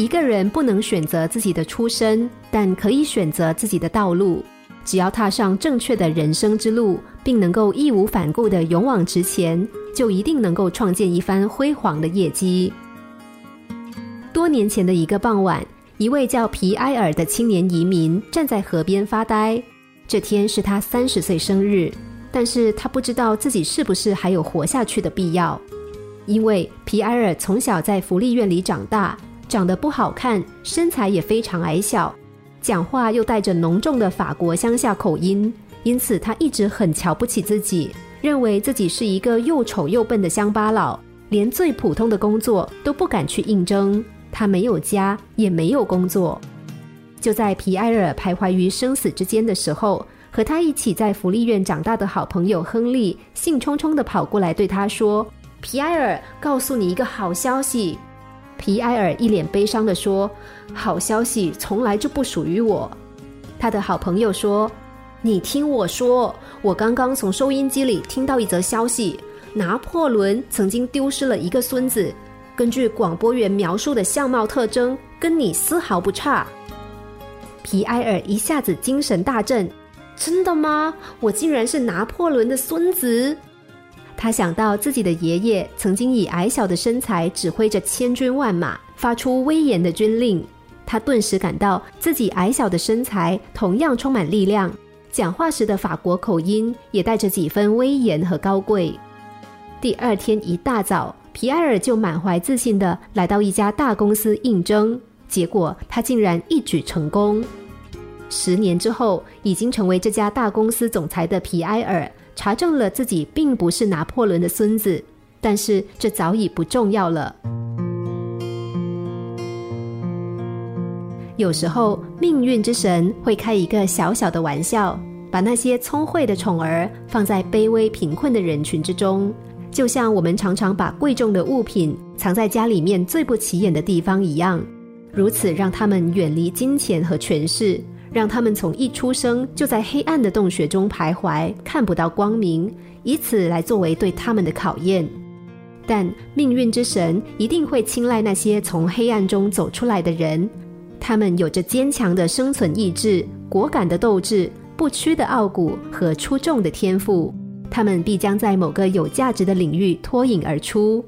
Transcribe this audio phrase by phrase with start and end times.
[0.00, 4.42] 一个人不能选择自己的出身，但可以选择自己的道路。
[4.82, 12.72] 只要踏上正确的人生之路，并能够义无反顾的勇往直前，就一定能够创建一番辉煌的业绩。
[14.32, 15.62] 多年前的一个傍晚，
[15.98, 19.62] 一位叫皮埃尔的青年移民站在河边发呆。
[20.08, 21.92] 这天是他三十岁生日，
[22.32, 25.60] 但是他不知道自己是不是还有活下去的必要，
[26.24, 29.14] 因为皮埃尔从小在福利院里长大，
[29.50, 32.14] 长得不好看，身材也非常矮小。
[32.62, 40.98] 讲话又带着浓重的法国乡下口音，因此他一直很瞧不起自己，认为自己是一个又丑又笨的乡巴佬，
[41.30, 44.02] 连最普通的工作都不敢去应征。
[44.30, 46.40] 他没有家，也没有工作。
[47.20, 55.26] 就在皮埃尔徘徊于生死之间的时候，和他一起在福利院长大的好朋友亨利兴冲冲地跑过来对他说
[55.60, 57.98] ：“皮埃尔，告诉你一个好消息。”
[58.60, 60.30] 皮埃尔一脸悲伤地说
[60.74, 62.88] ：“好消息从来就不属于我。”
[63.58, 64.70] 他的好朋友说
[65.22, 69.18] ：“你听我说，我刚刚从收音机里听到一则消息，
[69.54, 72.12] 拿破仑曾经丢失了一个孙子。
[72.54, 76.46] 根据广播员描述的相貌特征，跟你丝毫不差。”
[77.64, 79.66] 皮埃尔一下子精神大振
[80.14, 80.92] ：“真的吗？
[81.18, 83.34] 我竟然是拿破仑的孙子！”
[84.22, 90.44] 他想到自己的爷爷曾经以矮小的身材指挥着千军万马，发出威严的军令。
[90.84, 94.70] 他顿时感到自己矮小的身材同样充满力量，
[95.10, 98.92] 讲话时的法国口音也带着几分威严和高贵。
[99.80, 107.42] 第二天一大早，皮埃尔就满怀自信地来到一家大公司应征，结果他竟然一举成功。
[108.28, 112.12] 十年之后，已经成为这家大公司总裁的皮埃尔。
[112.40, 115.04] 查证了自己并不是拿破仑的孙子，
[115.42, 117.36] 但是这早已不重要了。
[121.36, 124.98] 有时候，命运之神会开一个小小的玩笑，
[125.30, 129.30] 把那些聪慧的宠儿放在卑微贫困的人群之中，
[129.70, 134.64] 就像我们常常把贵重的物品藏在家里面最不起眼的地方一样，
[135.12, 137.78] 如此让他们远离金钱和权势。
[138.12, 142.72] 让他们从一出生就在黑暗的洞穴中徘徊，看不到光明，
[143.02, 145.08] 以此来作为对他们的考验。
[145.86, 150.48] 但命运之神一定会青睐那些从黑暗中走出来的人，
[151.00, 157.34] 他们有着坚强的生存意志、果敢的斗志、不屈的傲骨和出众的天赋，
[157.70, 161.04] 他们必将在某个有价值的领域脱颖而出。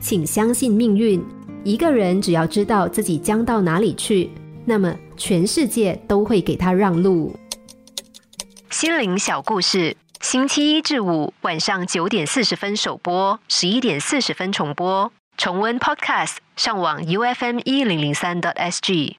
[0.00, 1.22] 请相信命运，
[1.62, 4.30] 一个人只要知道自己将到哪里去。
[4.66, 7.36] 那么，全世界都会给他让路。
[8.70, 15.12] 心灵小故事，星期一至五晚上九点四十分首播，十一点四十分重播。
[15.36, 19.18] 重温 Podcast，上网 U F M 一零零三 t S G。